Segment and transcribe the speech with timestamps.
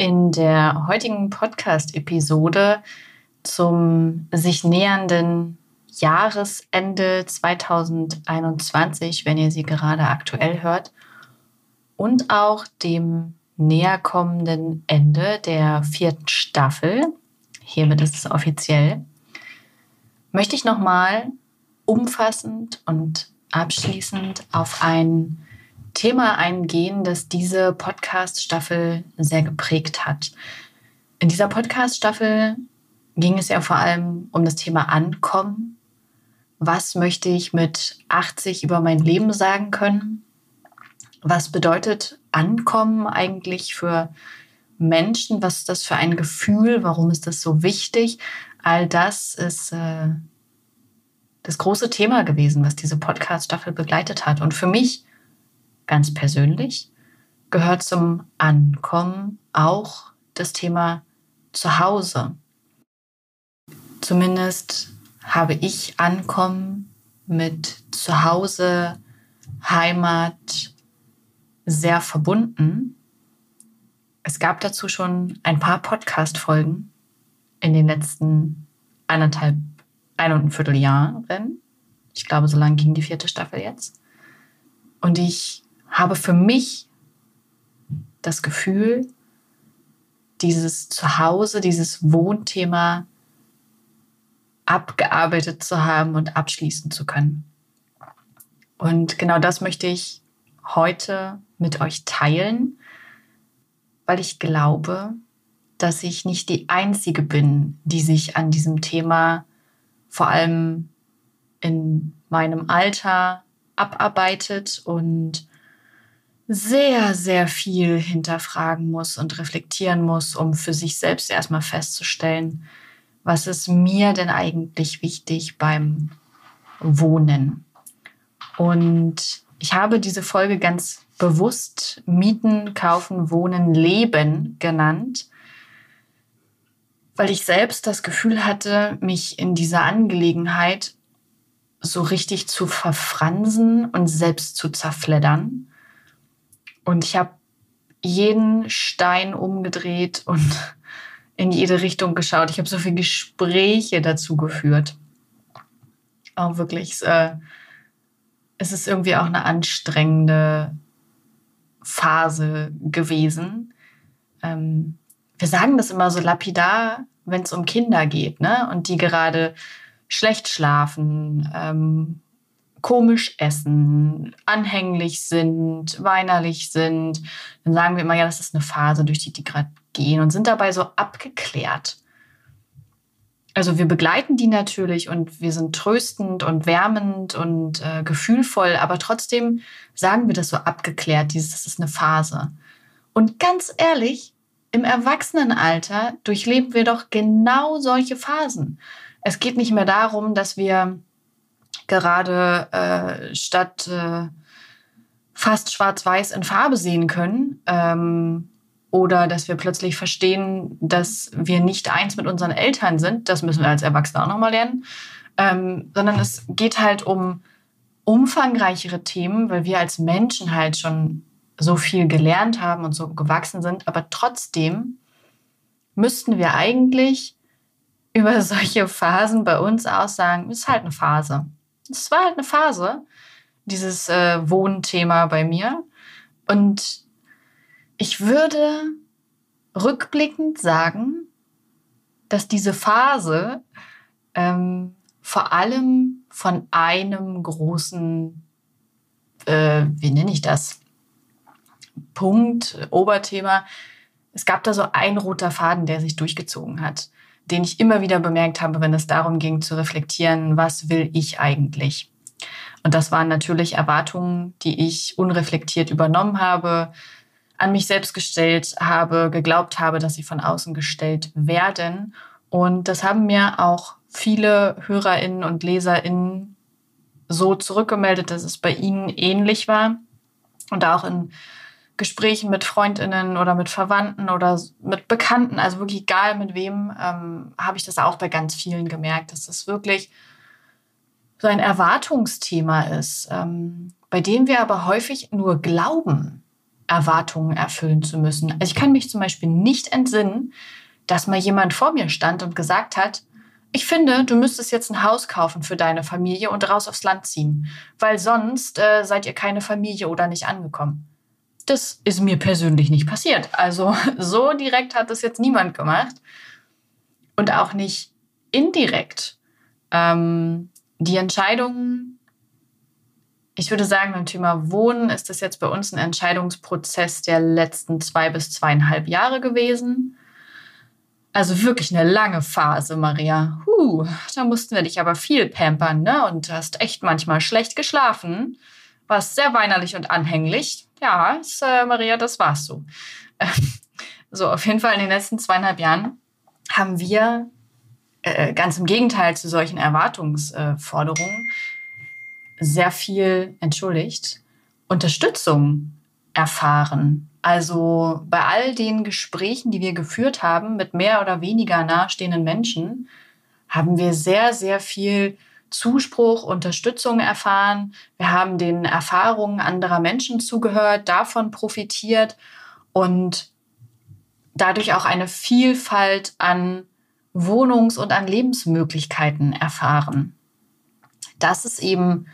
[0.00, 2.82] In der heutigen Podcast-Episode
[3.42, 10.90] zum sich nähernden Jahresende 2021, wenn ihr sie gerade aktuell hört,
[11.98, 17.04] und auch dem näher kommenden Ende der vierten Staffel,
[17.62, 19.04] hiermit ist es offiziell,
[20.32, 21.26] möchte ich nochmal
[21.84, 25.46] umfassend und abschließend auf ein
[25.94, 30.32] Thema eingehen, das diese Podcast-Staffel sehr geprägt hat.
[31.18, 32.56] In dieser Podcast-Staffel
[33.16, 35.76] ging es ja vor allem um das Thema Ankommen.
[36.58, 40.24] Was möchte ich mit 80 über mein Leben sagen können?
[41.22, 44.12] Was bedeutet Ankommen eigentlich für
[44.78, 45.42] Menschen?
[45.42, 46.82] Was ist das für ein Gefühl?
[46.82, 48.18] Warum ist das so wichtig?
[48.62, 50.08] All das ist äh,
[51.42, 54.40] das große Thema gewesen, was diese Podcast-Staffel begleitet hat.
[54.40, 55.04] Und für mich
[55.90, 56.88] ganz persönlich
[57.50, 61.04] gehört zum Ankommen auch das Thema
[61.52, 62.36] Zuhause.
[64.00, 64.92] Zumindest
[65.24, 66.94] habe ich Ankommen
[67.26, 69.00] mit Zuhause,
[69.68, 70.72] Heimat
[71.66, 72.94] sehr verbunden.
[74.22, 76.92] Es gab dazu schon ein paar Podcast-Folgen
[77.58, 78.68] in den letzten
[79.08, 79.56] eineinhalb,
[80.16, 81.60] ein und ein Vierteljahren.
[82.14, 84.00] Ich glaube, so lange ging die vierte Staffel jetzt.
[85.00, 86.88] Und ich habe für mich
[88.22, 89.06] das Gefühl,
[90.40, 93.06] dieses Zuhause, dieses Wohnthema
[94.64, 97.44] abgearbeitet zu haben und abschließen zu können.
[98.78, 100.22] Und genau das möchte ich
[100.64, 102.78] heute mit euch teilen,
[104.06, 105.14] weil ich glaube,
[105.76, 109.44] dass ich nicht die Einzige bin, die sich an diesem Thema
[110.08, 110.88] vor allem
[111.60, 113.44] in meinem Alter
[113.76, 115.46] abarbeitet und
[116.52, 122.64] sehr, sehr viel hinterfragen muss und reflektieren muss, um für sich selbst erstmal festzustellen,
[123.22, 126.10] was ist mir denn eigentlich wichtig beim
[126.80, 127.64] Wohnen.
[128.56, 135.28] Und ich habe diese Folge ganz bewusst Mieten, Kaufen, Wohnen, Leben genannt,
[137.14, 140.94] weil ich selbst das Gefühl hatte, mich in dieser Angelegenheit
[141.80, 145.69] so richtig zu verfransen und selbst zu zerfleddern
[146.84, 147.30] und ich habe
[148.02, 150.74] jeden Stein umgedreht und
[151.36, 152.50] in jede Richtung geschaut.
[152.50, 154.96] Ich habe so viele Gespräche dazu geführt.
[156.34, 157.32] Auch wirklich, es, äh,
[158.58, 160.76] es ist irgendwie auch eine anstrengende
[161.82, 163.72] Phase gewesen.
[164.42, 164.98] Ähm,
[165.38, 168.68] wir sagen das immer so lapidar, wenn es um Kinder geht, ne?
[168.70, 169.54] Und die gerade
[170.08, 172.20] schlecht schlafen, ähm,
[172.82, 177.22] komisch essen, anhänglich sind, weinerlich sind,
[177.64, 180.30] dann sagen wir immer, ja, das ist eine Phase, durch die die gerade gehen und
[180.30, 181.98] sind dabei so abgeklärt.
[183.54, 188.98] Also wir begleiten die natürlich und wir sind tröstend und wärmend und äh, gefühlvoll, aber
[188.98, 189.60] trotzdem
[189.94, 192.52] sagen wir das so abgeklärt, dieses, das ist eine Phase.
[193.12, 194.34] Und ganz ehrlich,
[194.72, 198.78] im Erwachsenenalter durchleben wir doch genau solche Phasen.
[199.22, 201.00] Es geht nicht mehr darum, dass wir
[201.90, 204.28] gerade äh, statt äh,
[205.34, 207.60] fast schwarz-weiß in Farbe sehen können.
[207.66, 208.48] Ähm,
[208.90, 213.28] oder dass wir plötzlich verstehen, dass wir nicht eins mit unseren Eltern sind.
[213.28, 214.84] Das müssen wir als Erwachsene auch nochmal lernen.
[215.36, 217.42] Ähm, sondern es geht halt um
[218.04, 221.24] umfangreichere Themen, weil wir als Menschen halt schon
[221.58, 223.86] so viel gelernt haben und so gewachsen sind.
[223.86, 224.98] Aber trotzdem
[225.94, 227.36] müssten wir eigentlich
[228.12, 231.46] über solche Phasen bei uns aussagen, ist halt eine Phase
[231.90, 233.04] es war halt eine Phase,
[233.64, 235.84] dieses äh, Wohnthema bei mir.
[236.48, 237.04] Und
[237.96, 238.84] ich würde
[239.74, 241.26] rückblickend sagen,
[242.28, 243.62] dass diese Phase
[244.34, 248.42] ähm, vor allem von einem großen,
[249.46, 250.80] äh, wie nenne ich das,
[252.14, 253.64] Punkt, Oberthema,
[254.32, 257.10] es gab da so ein roter Faden, der sich durchgezogen hat
[257.46, 261.40] den ich immer wieder bemerkt habe, wenn es darum ging zu reflektieren, was will ich
[261.40, 262.10] eigentlich?
[262.82, 266.92] Und das waren natürlich Erwartungen, die ich unreflektiert übernommen habe,
[267.58, 272.14] an mich selbst gestellt habe, geglaubt habe, dass sie von außen gestellt werden
[272.48, 276.56] Und das haben mir auch viele HörerInnen und LeserInnen
[277.28, 279.96] so zurückgemeldet, dass es bei ihnen ähnlich war.
[280.70, 281.30] Und auch in
[282.00, 287.52] Gesprächen mit Freundinnen oder mit Verwandten oder mit Bekannten, also wirklich egal mit wem, ähm,
[287.60, 290.10] habe ich das auch bei ganz vielen gemerkt, dass das wirklich
[291.38, 296.42] so ein Erwartungsthema ist, ähm, bei dem wir aber häufig nur glauben,
[296.86, 298.50] Erwartungen erfüllen zu müssen.
[298.50, 300.54] Also ich kann mich zum Beispiel nicht entsinnen,
[301.06, 303.24] dass mal jemand vor mir stand und gesagt hat,
[303.72, 307.26] ich finde, du müsstest jetzt ein Haus kaufen für deine Familie und raus aufs Land
[307.26, 307.66] ziehen,
[307.98, 311.09] weil sonst äh, seid ihr keine Familie oder nicht angekommen.
[311.66, 313.48] Das ist mir persönlich nicht passiert.
[313.52, 316.16] Also so direkt hat das jetzt niemand gemacht
[317.36, 318.12] und auch nicht
[318.50, 319.38] indirekt.
[319.90, 322.18] Ähm, die Entscheidung,
[323.56, 328.00] ich würde sagen, beim Thema Wohnen ist das jetzt bei uns ein Entscheidungsprozess der letzten
[328.00, 330.16] zwei bis zweieinhalb Jahre gewesen.
[331.32, 333.60] Also wirklich eine lange Phase, Maria.
[333.64, 336.26] Huh, da mussten wir dich aber viel pampern, ne?
[336.26, 338.58] Und hast echt manchmal schlecht geschlafen.
[339.06, 340.88] Warst sehr weinerlich und anhänglich.
[341.00, 342.84] Ja, ist, äh, Maria, das warst du.
[344.30, 346.20] so, auf jeden Fall in den letzten zweieinhalb Jahren
[346.70, 347.50] haben wir
[348.22, 351.46] äh, ganz im Gegenteil zu solchen Erwartungsforderungen
[352.60, 354.42] sehr viel, entschuldigt,
[354.88, 355.92] Unterstützung
[356.34, 362.44] erfahren also bei all den Gesprächen, die wir geführt haben mit mehr oder weniger nahestehenden
[362.44, 363.08] Menschen,
[363.68, 365.38] haben wir sehr, sehr viel
[365.70, 367.94] Zuspruch, Unterstützung erfahren.
[368.16, 372.36] Wir haben den Erfahrungen anderer Menschen zugehört, davon profitiert
[372.92, 373.50] und
[374.54, 376.86] dadurch auch eine Vielfalt an
[377.32, 380.34] Wohnungs- und an Lebensmöglichkeiten erfahren.
[381.38, 382.26] Das ist eben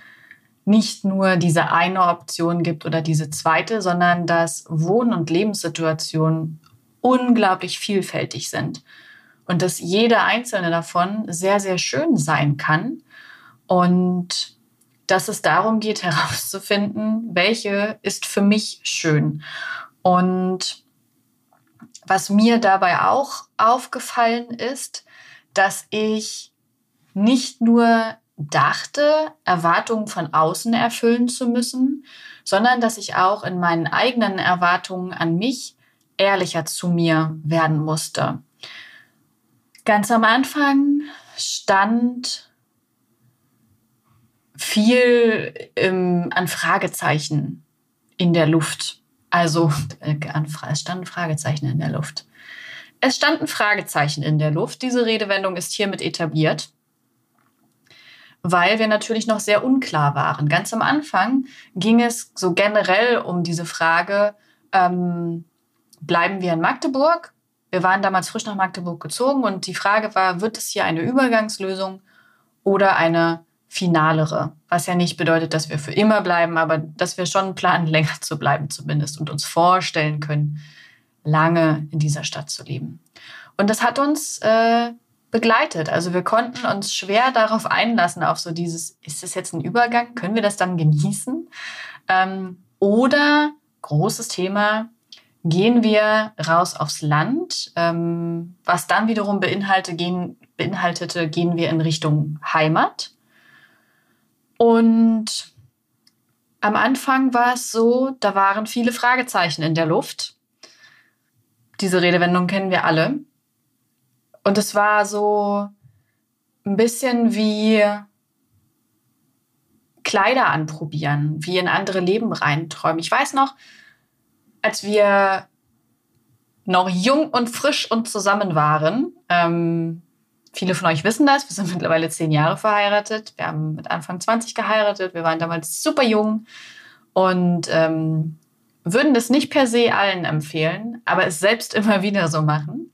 [0.65, 6.61] nicht nur diese eine Option gibt oder diese zweite, sondern dass Wohn- und Lebenssituationen
[7.01, 8.83] unglaublich vielfältig sind
[9.47, 13.03] und dass jede einzelne davon sehr, sehr schön sein kann
[13.67, 14.57] und
[15.07, 19.43] dass es darum geht herauszufinden, welche ist für mich schön.
[20.03, 20.85] Und
[22.07, 25.05] was mir dabei auch aufgefallen ist,
[25.55, 26.53] dass ich
[27.15, 32.05] nicht nur dachte, Erwartungen von außen erfüllen zu müssen,
[32.45, 35.77] sondern dass ich auch in meinen eigenen Erwartungen an mich
[36.19, 38.43] ehrlicher zu mir werden musste.
[39.85, 41.03] Ganz am Anfang
[41.37, 42.51] stand
[44.59, 47.65] viel ähm, an Fragezeichen
[48.17, 49.03] in der Luft.
[49.31, 50.17] Also äh,
[50.71, 52.27] es standen Fragezeichen in der Luft.
[53.01, 54.83] Es standen Fragezeichen in der Luft.
[54.83, 56.71] Diese Redewendung ist hiermit etabliert
[58.51, 60.49] weil wir natürlich noch sehr unklar waren.
[60.49, 64.35] Ganz am Anfang ging es so generell um diese Frage,
[64.73, 65.45] ähm,
[66.01, 67.33] bleiben wir in Magdeburg?
[67.71, 71.01] Wir waren damals frisch nach Magdeburg gezogen und die Frage war, wird es hier eine
[71.01, 72.01] Übergangslösung
[72.63, 74.53] oder eine finalere?
[74.69, 78.21] Was ja nicht bedeutet, dass wir für immer bleiben, aber dass wir schon planen, länger
[78.21, 80.59] zu bleiben zumindest und uns vorstellen können,
[81.25, 83.01] lange in dieser Stadt zu leben.
[83.57, 84.93] Und das hat uns äh,
[85.31, 85.89] begleitet.
[85.89, 90.15] Also wir konnten uns schwer darauf einlassen, auf so dieses, ist das jetzt ein Übergang?
[90.15, 91.49] Können wir das dann genießen?
[92.09, 93.53] Ähm, oder,
[93.83, 94.91] großes Thema,
[95.45, 101.81] gehen wir raus aufs Land, ähm, was dann wiederum beinhalte, gehen, beinhaltete, gehen wir in
[101.81, 103.13] Richtung Heimat.
[104.59, 105.55] Und
[106.61, 110.37] am Anfang war es so, da waren viele Fragezeichen in der Luft.
[111.81, 113.21] Diese Redewendung kennen wir alle.
[114.45, 115.69] Und es war so
[116.65, 117.85] ein bisschen wie
[120.03, 123.01] Kleider anprobieren, wie in andere Leben reinträumen.
[123.01, 123.55] Ich weiß noch,
[124.63, 125.49] als wir
[126.65, 130.03] noch jung und frisch und zusammen waren, ähm,
[130.57, 133.35] viele von euch wissen das, wir sind mittlerweile zehn Jahre verheiratet.
[133.37, 136.47] Wir haben mit Anfang 20 geheiratet, wir waren damals super jung
[137.13, 138.39] und ähm,
[138.85, 142.91] würden das nicht per se allen empfehlen, aber es selbst immer wieder so machen.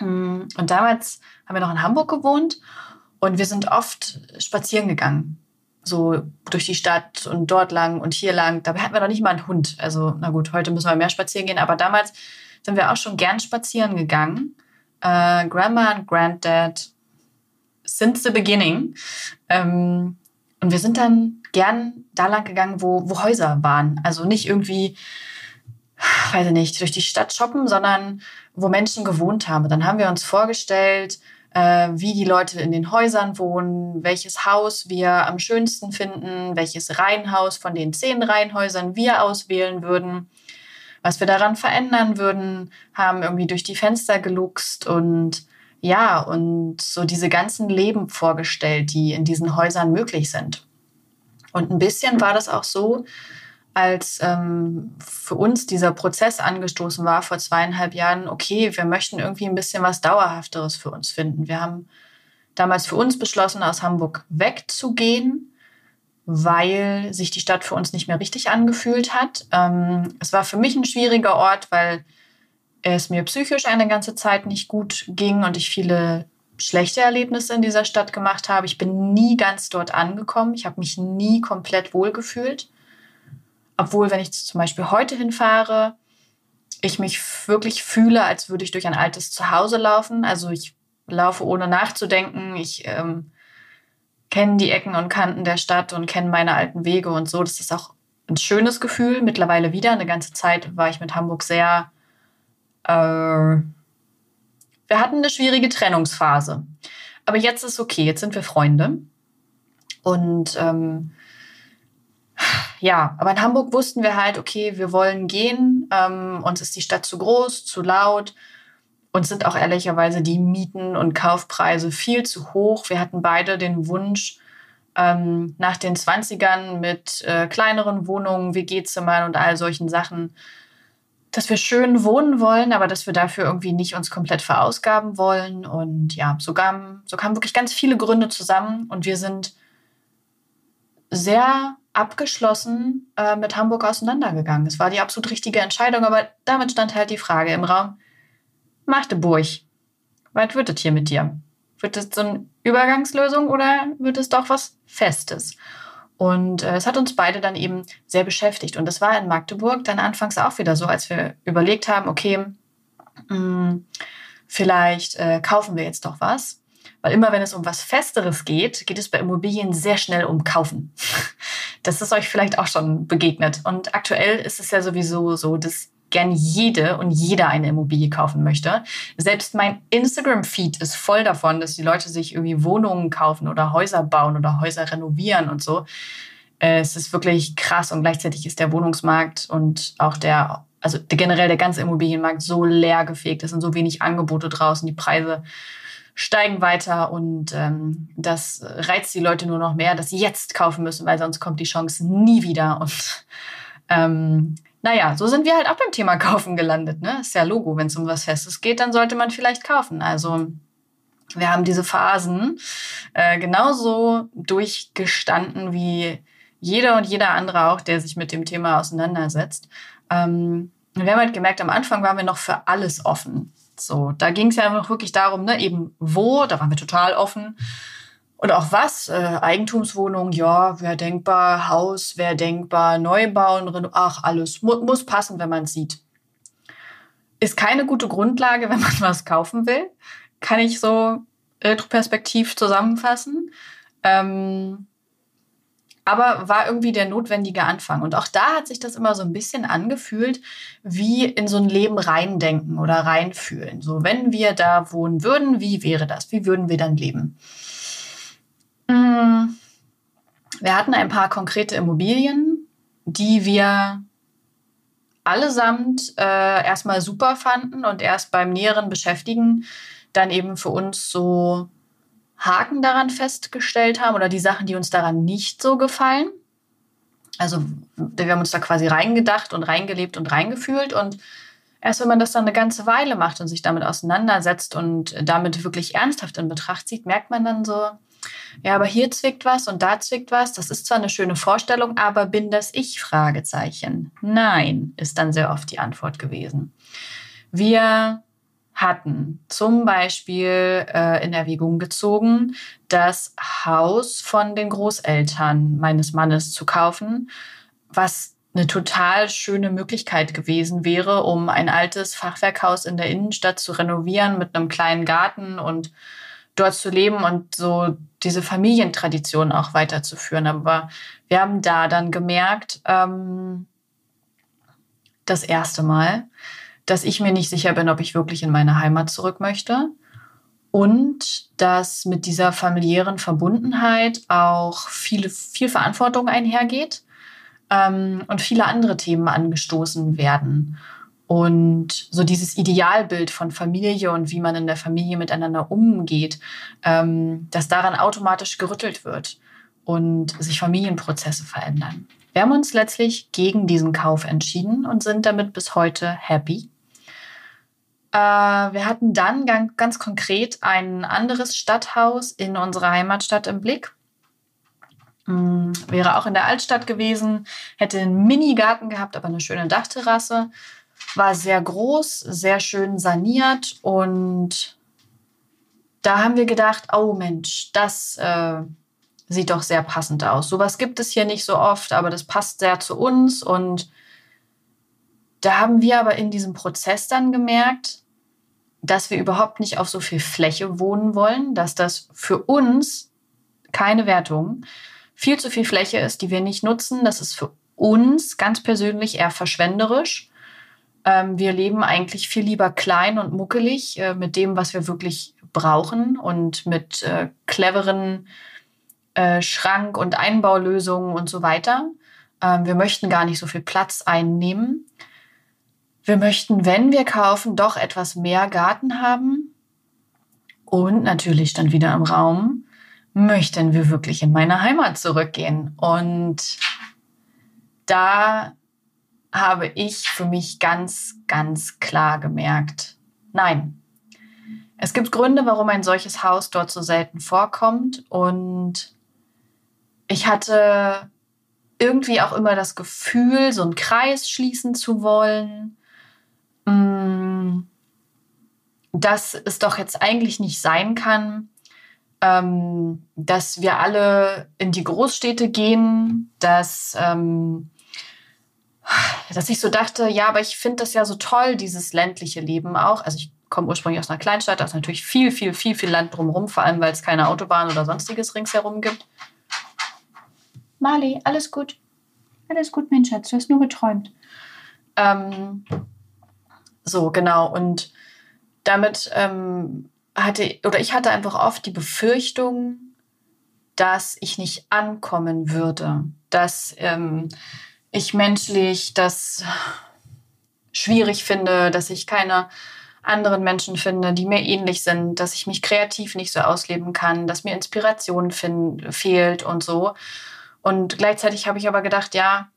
[0.00, 2.58] Mm, und damals haben wir noch in Hamburg gewohnt
[3.20, 5.38] und wir sind oft spazieren gegangen.
[5.82, 8.62] So durch die Stadt und dort lang und hier lang.
[8.62, 9.76] Dabei hatten wir noch nicht mal einen Hund.
[9.78, 12.12] Also, na gut, heute müssen wir mehr spazieren gehen, aber damals
[12.62, 14.56] sind wir auch schon gern spazieren gegangen.
[15.00, 16.88] Äh, Grandma und Granddad
[17.84, 18.94] since the beginning.
[19.48, 20.16] Ähm,
[20.62, 24.00] und wir sind dann gern da lang gegangen, wo, wo Häuser waren.
[24.04, 24.96] Also nicht irgendwie
[26.32, 28.22] weiß ich nicht, durch die Stadt shoppen, sondern
[28.54, 29.68] wo Menschen gewohnt haben.
[29.68, 31.18] Dann haben wir uns vorgestellt,
[31.54, 36.98] äh, wie die Leute in den Häusern wohnen, welches Haus wir am schönsten finden, welches
[36.98, 40.30] Reihenhaus von den zehn Reihenhäusern wir auswählen würden,
[41.02, 45.44] was wir daran verändern würden, haben irgendwie durch die Fenster geluchst und
[45.82, 50.66] Ja, und so diese ganzen Leben vorgestellt, die in diesen Häusern möglich sind.
[51.52, 53.06] Und ein bisschen war das auch so,
[53.72, 59.46] als ähm, für uns dieser Prozess angestoßen war vor zweieinhalb Jahren, okay, wir möchten irgendwie
[59.46, 61.48] ein bisschen was Dauerhafteres für uns finden.
[61.48, 61.88] Wir haben
[62.54, 65.49] damals für uns beschlossen, aus Hamburg wegzugehen,
[66.32, 69.46] weil sich die Stadt für uns nicht mehr richtig angefühlt hat.
[69.50, 72.04] Ähm, es war für mich ein schwieriger Ort, weil
[72.82, 77.62] es mir psychisch eine ganze Zeit nicht gut ging und ich viele schlechte Erlebnisse in
[77.62, 78.66] dieser Stadt gemacht habe.
[78.66, 80.54] Ich bin nie ganz dort angekommen.
[80.54, 82.70] Ich habe mich nie komplett wohlgefühlt.
[83.76, 85.96] Obwohl, wenn ich zum Beispiel heute hinfahre,
[86.80, 90.24] ich mich wirklich fühle, als würde ich durch ein altes Zuhause laufen.
[90.24, 90.76] Also ich
[91.08, 92.54] laufe ohne nachzudenken.
[92.54, 93.32] Ich ähm,
[94.30, 97.42] kenne die Ecken und Kanten der Stadt und kenne meine alten Wege und so.
[97.42, 97.94] Das ist auch
[98.28, 99.22] ein schönes Gefühl.
[99.22, 99.92] Mittlerweile wieder.
[99.92, 101.90] Eine ganze Zeit war ich mit Hamburg sehr.
[102.84, 106.64] Äh, wir hatten eine schwierige Trennungsphase.
[107.26, 108.04] Aber jetzt ist okay.
[108.04, 108.98] Jetzt sind wir Freunde.
[110.02, 111.12] Und ähm,
[112.80, 116.80] ja, aber in Hamburg wussten wir halt, okay, wir wollen gehen, ähm, uns ist die
[116.80, 118.34] Stadt zu groß, zu laut.
[119.12, 122.88] Uns sind auch ehrlicherweise die Mieten und Kaufpreise viel zu hoch.
[122.90, 124.38] Wir hatten beide den Wunsch,
[124.96, 130.34] ähm, nach den 20ern mit äh, kleineren Wohnungen, WG-Zimmern und all solchen Sachen,
[131.30, 135.64] dass wir schön wohnen wollen, aber dass wir dafür irgendwie nicht uns komplett verausgaben wollen.
[135.64, 139.54] Und ja, so, kam, so kamen wirklich ganz viele Gründe zusammen und wir sind
[141.10, 144.66] sehr abgeschlossen äh, mit Hamburg auseinandergegangen.
[144.66, 147.98] Es war die absolut richtige Entscheidung, aber damit stand halt die Frage im Raum,
[148.90, 149.46] Magdeburg,
[150.32, 151.40] was wird es hier mit dir?
[151.78, 155.56] Wird es so eine Übergangslösung oder wird es doch was Festes?
[156.18, 158.76] Und äh, es hat uns beide dann eben sehr beschäftigt.
[158.76, 162.44] Und das war in Magdeburg dann anfangs auch wieder so, als wir überlegt haben, okay,
[163.28, 163.86] mh, hm,
[164.46, 166.60] vielleicht äh, kaufen wir jetzt doch was.
[167.00, 170.44] Weil immer wenn es um was Festeres geht, geht es bei Immobilien sehr schnell um
[170.44, 170.92] Kaufen.
[171.82, 173.62] Das ist euch vielleicht auch schon begegnet.
[173.64, 178.42] Und aktuell ist es ja sowieso so, dass gern jede und jeder eine Immobilie kaufen
[178.42, 178.82] möchte.
[179.16, 184.02] Selbst mein Instagram-Feed ist voll davon, dass die Leute sich irgendwie Wohnungen kaufen oder Häuser
[184.02, 185.86] bauen oder Häuser renovieren und so.
[186.58, 191.48] Äh, es ist wirklich krass und gleichzeitig ist der Wohnungsmarkt und auch der, also generell
[191.48, 193.42] der ganze Immobilienmarkt so leer gefegt.
[193.42, 194.86] Es sind so wenig Angebote draußen.
[194.86, 195.42] Die Preise
[196.14, 200.84] steigen weiter und ähm, das reizt die Leute nur noch mehr, dass sie jetzt kaufen
[200.84, 202.80] müssen, weil sonst kommt die Chance nie wieder.
[202.80, 203.24] Und
[203.88, 207.02] ähm, naja, so sind wir halt auch beim Thema Kaufen gelandet.
[207.02, 207.18] Ne?
[207.20, 210.02] Ist ja Logo, wenn es um was Festes geht, dann sollte man vielleicht kaufen.
[210.02, 210.48] Also
[211.34, 212.58] wir haben diese Phasen
[213.14, 216.22] äh, genauso durchgestanden wie
[216.60, 219.68] jeder und jeder andere auch, der sich mit dem Thema auseinandersetzt.
[220.10, 223.52] Ähm, wir haben halt gemerkt, am Anfang waren wir noch für alles offen.
[223.78, 227.14] So, da ging es ja noch wirklich darum, ne, eben wo, da waren wir total
[227.14, 227.56] offen.
[228.40, 234.76] Und auch was, äh, Eigentumswohnung, ja, wäre denkbar, Haus wäre denkbar, Neubauen, ach, alles mu
[234.76, 235.98] muss passen, wenn man es sieht.
[237.38, 239.90] Ist keine gute Grundlage, wenn man was kaufen will,
[240.40, 241.18] kann ich so
[241.62, 243.50] retroperspektiv zusammenfassen.
[244.02, 244.86] Ähm,
[246.06, 248.00] aber war irgendwie der notwendige Anfang.
[248.00, 250.40] Und auch da hat sich das immer so ein bisschen angefühlt,
[250.82, 253.82] wie in so ein Leben reindenken oder reinfühlen.
[253.82, 256.32] So, wenn wir da wohnen würden, wie wäre das?
[256.32, 257.36] Wie würden wir dann leben?
[258.90, 259.56] Hm,
[260.60, 262.66] wir hatten ein paar konkrete Immobilien,
[263.04, 264.02] die wir
[265.22, 269.64] allesamt äh, erstmal super fanden und erst beim näheren Beschäftigen
[270.12, 271.68] dann eben für uns so
[272.36, 276.30] Haken daran festgestellt haben oder die Sachen, die uns daran nicht so gefallen.
[277.38, 277.62] Also
[277.96, 281.18] wir haben uns da quasi reingedacht und reingelebt und reingefühlt und
[281.80, 285.62] erst wenn man das dann eine ganze Weile macht und sich damit auseinandersetzt und damit
[285.62, 287.90] wirklich ernsthaft in Betracht zieht, merkt man dann so,
[288.62, 290.52] ja, aber hier zwickt was und da zwickt was.
[290.52, 293.00] Das ist zwar eine schöne Vorstellung, aber bin das ich?
[293.00, 294.12] Fragezeichen.
[294.20, 296.72] Nein, ist dann sehr oft die Antwort gewesen.
[297.52, 298.22] Wir
[298.74, 299.40] hatten.
[299.48, 302.54] Zum Beispiel äh, in Erwägung gezogen,
[302.88, 303.34] das
[303.64, 307.30] Haus von den Großeltern meines Mannes zu kaufen,
[307.88, 313.72] was eine total schöne Möglichkeit gewesen wäre, um ein altes Fachwerkhaus in der Innenstadt zu
[313.72, 315.92] renovieren mit einem kleinen Garten und
[316.60, 320.46] dort zu leben und so diese Familientradition auch weiterzuführen.
[320.46, 320.88] Aber
[321.28, 323.66] wir haben da dann gemerkt, ähm,
[325.24, 326.24] das erste Mal,
[326.86, 329.88] dass ich mir nicht sicher bin, ob ich wirklich in meine Heimat zurück möchte.
[330.72, 337.02] Und dass mit dieser familiären Verbundenheit auch viele, viel Verantwortung einhergeht
[337.70, 340.78] ähm, und viele andere Themen angestoßen werden.
[341.30, 346.40] Und so dieses Idealbild von Familie und wie man in der Familie miteinander umgeht,
[346.82, 349.38] ähm, dass daran automatisch gerüttelt wird
[349.84, 352.08] und sich Familienprozesse verändern.
[352.32, 356.68] Wir haben uns letztlich gegen diesen Kauf entschieden und sind damit bis heute happy.
[358.10, 359.46] Äh, wir hatten dann
[359.76, 363.94] ganz, konkret ein anderes Stadthaus in unserer Heimatstadt im Blick.
[365.28, 367.46] Ähm, wäre auch in der Altstadt gewesen,
[367.76, 370.50] hätte einen Mini-Garten gehabt, aber eine schöne Dachterrasse
[371.14, 374.78] war sehr groß, sehr schön saniert und
[376.02, 378.62] da haben wir gedacht, oh Mensch, das äh,
[379.28, 380.48] sieht doch sehr passend aus.
[380.48, 383.90] Sowas gibt es hier nicht so oft, aber das passt sehr zu uns und
[385.40, 388.00] da haben wir aber in diesem Prozess dann gemerkt,
[388.82, 393.10] dass wir überhaupt nicht auf so viel Fläche wohnen wollen, dass das für uns
[393.72, 394.64] keine Wertung
[395.14, 397.04] viel zu viel Fläche ist, die wir nicht nutzen.
[397.04, 400.29] Das ist für uns ganz persönlich eher verschwenderisch.
[401.04, 405.34] Ähm, wir leben eigentlich viel lieber klein und muckelig äh, mit dem, was wir wirklich
[405.52, 408.26] brauchen und mit äh, cleveren
[409.14, 411.90] äh, Schrank- und Einbaulösungen und so weiter.
[412.42, 414.86] Ähm, wir möchten gar nicht so viel Platz einnehmen.
[416.04, 419.54] Wir möchten, wenn wir kaufen, doch etwas mehr Garten haben.
[420.64, 422.64] Und natürlich dann wieder im Raum
[423.12, 425.74] möchten wir wirklich in meine Heimat zurückgehen.
[425.76, 426.58] Und
[427.86, 428.52] da
[429.32, 432.96] habe ich für mich ganz, ganz klar gemerkt,
[433.32, 433.76] nein.
[434.82, 438.02] Es gibt Gründe, warum ein solches Haus dort so selten vorkommt.
[438.08, 438.94] Und
[440.08, 441.10] ich hatte
[441.78, 445.76] irgendwie auch immer das Gefühl, so einen Kreis schließen zu wollen.
[446.64, 447.64] Mm,
[448.92, 451.48] dass es doch jetzt eigentlich nicht sein kann,
[452.20, 457.70] ähm, dass wir alle in die Großstädte gehen, dass ähm,
[459.34, 462.76] dass ich so dachte, ja, aber ich finde das ja so toll, dieses ländliche Leben
[462.76, 463.04] auch.
[463.04, 466.16] Also ich komme ursprünglich aus einer Kleinstadt, da ist natürlich viel, viel, viel, viel Land
[466.16, 469.06] drumherum, vor allem weil es keine Autobahn oder sonstiges ringsherum gibt.
[470.78, 471.76] Marley, alles gut.
[472.48, 474.12] Alles gut, mein Schatz, du hast nur geträumt.
[474.96, 475.64] Ähm,
[476.84, 477.52] so, genau.
[477.52, 477.92] Und
[478.64, 482.78] damit ähm, hatte, oder ich hatte einfach oft die Befürchtung,
[483.76, 487.28] dass ich nicht ankommen würde, dass ähm,
[487.92, 489.44] ich menschlich das
[490.72, 492.48] schwierig finde, dass ich keine
[493.02, 497.26] anderen Menschen finde, die mir ähnlich sind, dass ich mich kreativ nicht so ausleben kann,
[497.26, 499.94] dass mir Inspiration fehlt und so.
[500.62, 502.50] Und gleichzeitig habe ich aber gedacht, ja,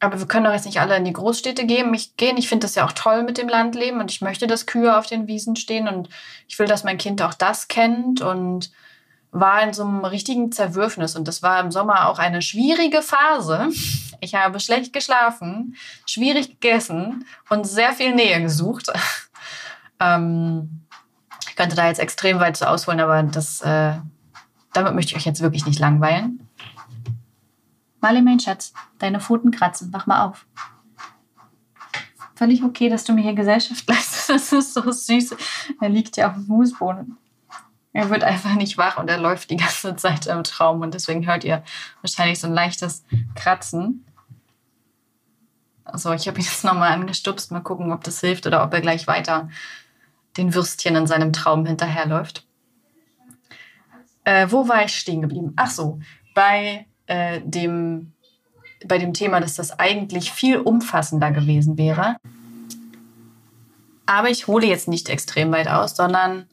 [0.00, 1.94] aber wir können doch jetzt nicht alle in die Großstädte gehen.
[1.94, 2.36] Ich gehen.
[2.36, 5.06] Ich finde das ja auch toll mit dem Landleben und ich möchte, dass Kühe auf
[5.06, 6.08] den Wiesen stehen und
[6.48, 8.72] ich will, dass mein Kind auch das kennt und
[9.32, 13.70] war in so einem richtigen Zerwürfnis und das war im Sommer auch eine schwierige Phase.
[14.20, 15.74] Ich habe schlecht geschlafen,
[16.06, 18.92] schwierig gegessen und sehr viel Nähe gesucht.
[20.00, 20.82] ähm,
[21.48, 23.94] ich könnte da jetzt extrem weit zu ausholen, aber das, äh,
[24.74, 26.46] damit möchte ich euch jetzt wirklich nicht langweilen.
[28.00, 30.46] Marley, mein Schatz, deine Pfoten kratzen, wach mal auf.
[32.34, 34.28] Völlig okay, dass du mir hier Gesellschaft leistest.
[34.28, 35.36] Das ist so süß.
[35.80, 37.16] Er liegt ja auf dem Fußboden.
[37.92, 41.26] Er wird einfach nicht wach und er läuft die ganze Zeit im Traum und deswegen
[41.26, 41.62] hört ihr
[42.00, 44.06] wahrscheinlich so ein leichtes Kratzen.
[45.84, 48.80] Also ich habe ihn jetzt nochmal angestupst, mal gucken, ob das hilft oder ob er
[48.80, 49.48] gleich weiter
[50.36, 52.46] den Würstchen in seinem Traum hinterherläuft.
[54.24, 55.52] Äh, wo war ich stehen geblieben?
[55.56, 56.00] Ach so,
[56.34, 58.12] bei äh, dem,
[58.86, 62.16] bei dem Thema, dass das eigentlich viel umfassender gewesen wäre.
[64.06, 66.46] Aber ich hole jetzt nicht extrem weit aus, sondern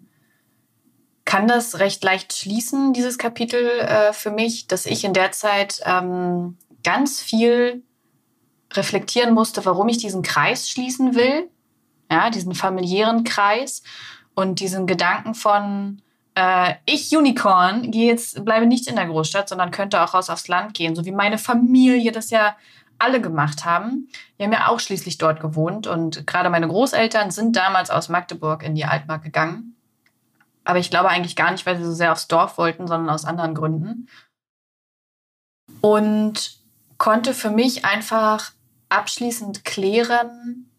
[1.30, 5.80] kann das recht leicht schließen, dieses Kapitel äh, für mich, dass ich in der Zeit
[5.86, 7.84] ähm, ganz viel
[8.74, 11.48] reflektieren musste, warum ich diesen Kreis schließen will,
[12.10, 13.84] ja, diesen familiären Kreis
[14.34, 16.02] und diesen Gedanken von
[16.34, 20.48] äh, ich Unicorn gehe jetzt bleibe nicht in der Großstadt, sondern könnte auch raus aufs
[20.48, 22.56] Land gehen, so wie meine Familie das ja
[22.98, 24.10] alle gemacht haben.
[24.38, 28.64] Wir haben ja auch schließlich dort gewohnt und gerade meine Großeltern sind damals aus Magdeburg
[28.64, 29.76] in die Altmark gegangen
[30.64, 33.26] aber ich glaube eigentlich gar nicht, weil sie so sehr aufs Dorf wollten, sondern aus
[33.26, 34.08] anderen Gründen.
[35.82, 36.60] Und
[36.98, 38.52] konnte für mich einfach
[38.90, 40.70] abschließend klären,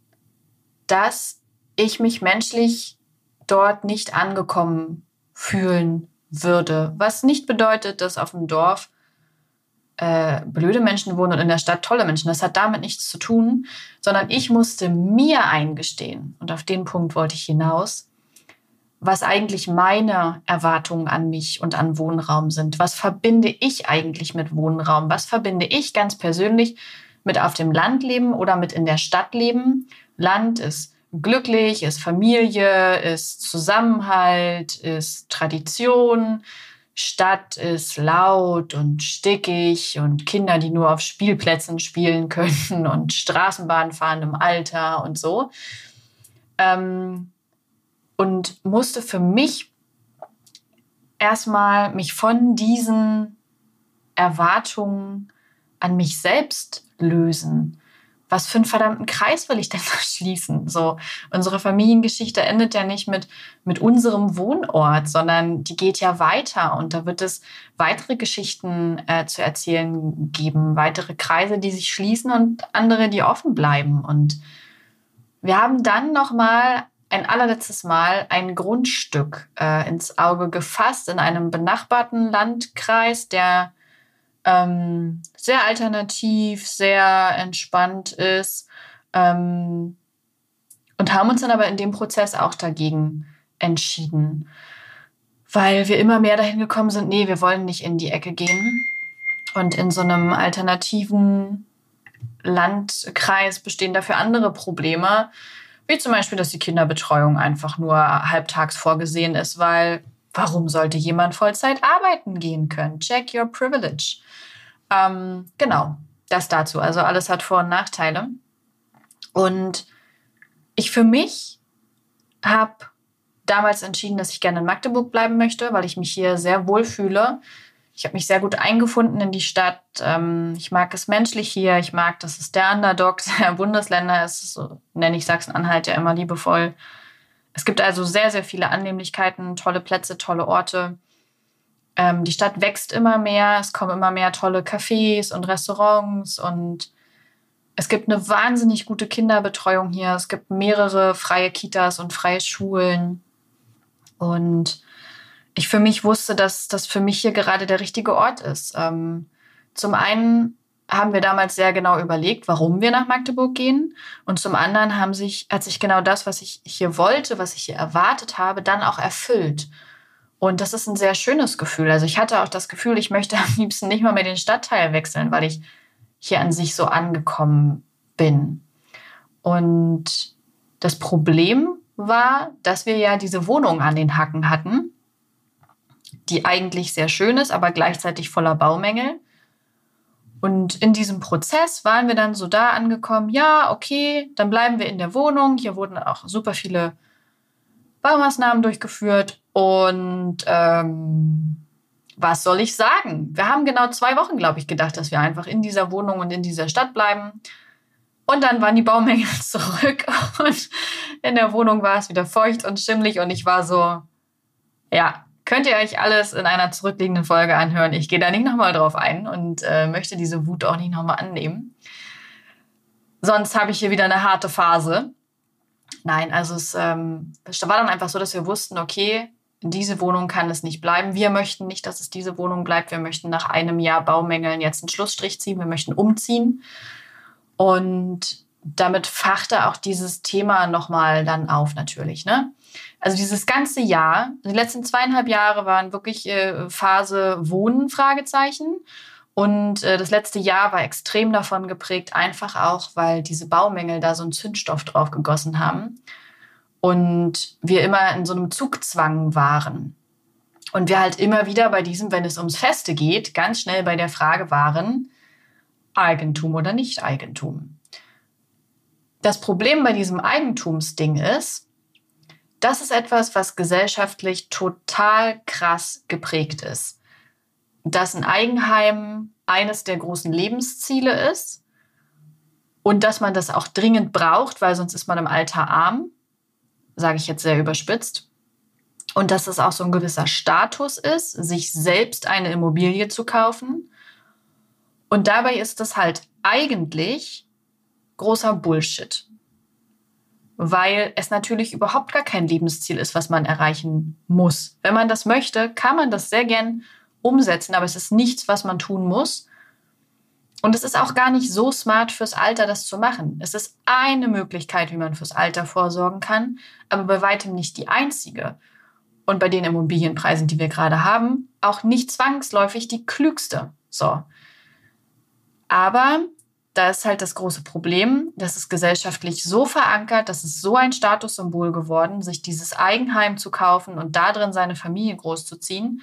[0.87, 1.41] dass
[1.77, 2.99] ich mich menschlich
[3.47, 6.95] dort nicht angekommen fühlen würde.
[6.97, 8.91] Was nicht bedeutet, dass auf dem Dorf
[9.97, 12.29] äh, blöde Menschen wohnen und in der Stadt tolle Menschen.
[12.29, 13.67] Das hat damit nichts zu tun,
[14.01, 18.10] sondern ich musste mir eingestehen, und auf den Punkt wollte ich hinaus,
[19.01, 22.79] was eigentlich meine Erwartungen an mich und an Wohnraum sind.
[22.79, 25.09] Was verbinde ich eigentlich mit Wohnraum?
[25.09, 26.77] Was verbinde ich ganz persönlich
[27.25, 29.89] mit auf dem Land leben oder mit in der Stadt leben?
[30.19, 36.45] Land ist glücklich, ist Familie, ist Zusammenhalt, ist Tradition.
[36.95, 43.93] Stadt ist laut und stickig und Kinder, die nur auf Spielplätzen spielen können und Straßenbahn
[43.93, 45.51] fahren im Alter und so.
[46.59, 47.33] Ähm,
[48.21, 49.73] und musste für mich
[51.19, 53.37] erstmal mich von diesen
[54.15, 55.33] Erwartungen
[55.79, 57.81] an mich selbst lösen
[58.31, 60.69] was für einen verdammten Kreis will ich denn verschließen?
[60.69, 60.97] So,
[61.31, 63.29] unsere Familiengeschichte endet ja nicht mit,
[63.65, 67.43] mit unserem Wohnort, sondern die geht ja weiter und da wird es
[67.77, 73.55] weitere Geschichten äh, zu erzählen geben, weitere Kreise, die sich schließen und andere, die offen
[73.55, 74.05] bleiben.
[74.05, 74.41] Und
[75.43, 81.51] wir haben dann nochmal ein allerletztes Mal ein Grundstück äh, ins Auge gefasst in einem
[81.51, 83.73] benachbarten Landkreis, der
[84.45, 88.69] ähm, sehr alternativ, sehr entspannt ist.
[89.13, 89.97] Ähm,
[90.99, 93.27] und haben uns dann aber in dem Prozess auch dagegen
[93.59, 94.49] entschieden,
[95.53, 98.87] weil wir immer mehr dahin gekommen sind, nee, wir wollen nicht in die Ecke gehen.
[99.55, 101.67] Und in so einem alternativen
[102.43, 105.31] Landkreis bestehen dafür andere Probleme,
[105.89, 107.97] wie zum Beispiel, dass die Kinderbetreuung einfach nur
[108.31, 113.01] halbtags vorgesehen ist, weil warum sollte jemand Vollzeit arbeiten gehen können?
[113.01, 114.19] Check your privilege.
[114.91, 115.97] Ähm, genau,
[116.29, 116.81] das dazu.
[116.81, 118.29] Also alles hat Vor- und Nachteile.
[119.33, 119.87] Und
[120.77, 121.59] ich für mich
[122.45, 122.75] habe
[123.47, 126.85] damals entschieden, dass ich gerne in Magdeburg bleiben möchte, weil ich mich hier sehr wohl
[126.85, 127.41] fühle.
[128.01, 129.83] Ich habe mich sehr gut eingefunden in die Stadt.
[130.01, 131.77] Ähm, ich mag es menschlich hier.
[131.77, 134.55] Ich mag, dass es der Underdog der Bundesländer ist.
[134.55, 136.73] So nenne ich Sachsen-Anhalt ja immer liebevoll.
[137.53, 140.97] Es gibt also sehr, sehr viele Annehmlichkeiten, tolle Plätze, tolle Orte.
[141.95, 146.91] Ähm, die Stadt wächst immer mehr, es kommen immer mehr tolle Cafés und Restaurants und
[147.77, 150.15] es gibt eine wahnsinnig gute Kinderbetreuung hier.
[150.15, 153.23] Es gibt mehrere freie Kitas und freie Schulen.
[154.17, 154.83] Und
[155.55, 158.75] ich für mich wusste, dass das für mich hier gerade der richtige Ort ist.
[158.77, 159.29] Ähm,
[159.75, 160.57] zum einen
[160.91, 163.95] haben wir damals sehr genau überlegt, warum wir nach Magdeburg gehen.
[164.25, 167.65] Und zum anderen haben sich, hat sich genau das, was ich hier wollte, was ich
[167.65, 169.69] hier erwartet habe, dann auch erfüllt.
[170.39, 171.91] Und das ist ein sehr schönes Gefühl.
[171.91, 174.93] Also ich hatte auch das Gefühl, ich möchte am liebsten nicht mal mehr den Stadtteil
[174.93, 175.61] wechseln, weil ich
[176.19, 177.85] hier an sich so angekommen
[178.17, 178.63] bin.
[179.43, 180.35] Und
[180.81, 184.93] das Problem war, dass wir ja diese Wohnung an den Hacken hatten,
[186.31, 189.21] die eigentlich sehr schön ist, aber gleichzeitig voller Baumängel.
[190.41, 194.87] Und in diesem Prozess waren wir dann so da angekommen, ja, okay, dann bleiben wir
[194.87, 195.59] in der Wohnung.
[195.59, 196.95] Hier wurden auch super viele
[198.01, 201.57] Baumaßnahmen durchgeführt und ähm,
[202.17, 203.29] was soll ich sagen?
[203.33, 206.31] Wir haben genau zwei Wochen, glaube ich, gedacht, dass wir einfach in dieser Wohnung und
[206.33, 207.41] in dieser Stadt bleiben.
[208.27, 210.07] Und dann waren die Baumängel zurück
[210.39, 210.71] und
[211.23, 214.03] in der Wohnung war es wieder feucht und schimmlig und ich war so,
[214.93, 217.93] ja, könnt ihr euch alles in einer zurückliegenden Folge anhören.
[217.93, 221.17] Ich gehe da nicht nochmal drauf ein und äh, möchte diese Wut auch nicht nochmal
[221.17, 221.75] annehmen.
[223.21, 225.13] Sonst habe ich hier wieder eine harte Phase.
[226.05, 229.29] Nein, also es, ähm, es war dann einfach so, dass wir wussten, okay,
[229.61, 231.15] diese Wohnung kann es nicht bleiben.
[231.17, 232.93] Wir möchten nicht, dass es diese Wohnung bleibt.
[232.93, 235.59] Wir möchten nach einem Jahr Baumängeln jetzt einen Schlussstrich ziehen.
[235.59, 236.63] Wir möchten umziehen.
[237.57, 242.25] Und damit fachte auch dieses Thema nochmal dann auf, natürlich.
[242.25, 242.53] Ne?
[243.01, 248.77] Also dieses ganze Jahr, die letzten zweieinhalb Jahre waren wirklich äh, Phase Wohnen, Fragezeichen.
[249.33, 254.15] Und äh, das letzte Jahr war extrem davon geprägt, einfach auch, weil diese Baumängel da
[254.15, 256.01] so einen Zündstoff drauf gegossen haben
[256.81, 259.97] und wir immer in so einem Zugzwang waren.
[260.73, 263.97] Und wir halt immer wieder bei diesem, wenn es ums Feste geht, ganz schnell bei
[263.97, 265.11] der Frage waren,
[265.95, 267.79] Eigentum oder nicht Eigentum.
[269.23, 271.67] Das Problem bei diesem Eigentumsding ist,
[272.61, 277.01] das ist etwas, was gesellschaftlich total krass geprägt ist
[277.85, 281.65] dass ein Eigenheim eines der großen Lebensziele ist
[282.83, 286.11] und dass man das auch dringend braucht, weil sonst ist man im Alter arm,
[286.97, 288.29] sage ich jetzt sehr überspitzt.
[289.15, 293.91] Und dass es auch so ein gewisser Status ist, sich selbst eine Immobilie zu kaufen.
[295.09, 297.49] Und dabei ist das halt eigentlich
[298.19, 299.27] großer Bullshit.
[300.63, 304.77] Weil es natürlich überhaupt gar kein Lebensziel ist, was man erreichen muss.
[304.83, 306.83] Wenn man das möchte, kann man das sehr gern
[307.23, 309.47] umsetzen, aber es ist nichts, was man tun muss.
[310.61, 313.39] Und es ist auch gar nicht so smart fürs Alter, das zu machen.
[313.43, 316.59] Es ist eine Möglichkeit, wie man fürs Alter vorsorgen kann,
[316.91, 318.59] aber bei weitem nicht die einzige.
[319.25, 323.73] Und bei den Immobilienpreisen, die wir gerade haben, auch nicht zwangsläufig die klügste.
[323.89, 324.23] So.
[325.69, 326.21] Aber
[326.75, 330.93] da ist halt das große Problem, das ist gesellschaftlich so verankert, das ist so ein
[330.93, 336.03] Statussymbol geworden, sich dieses Eigenheim zu kaufen und da drin seine Familie großzuziehen,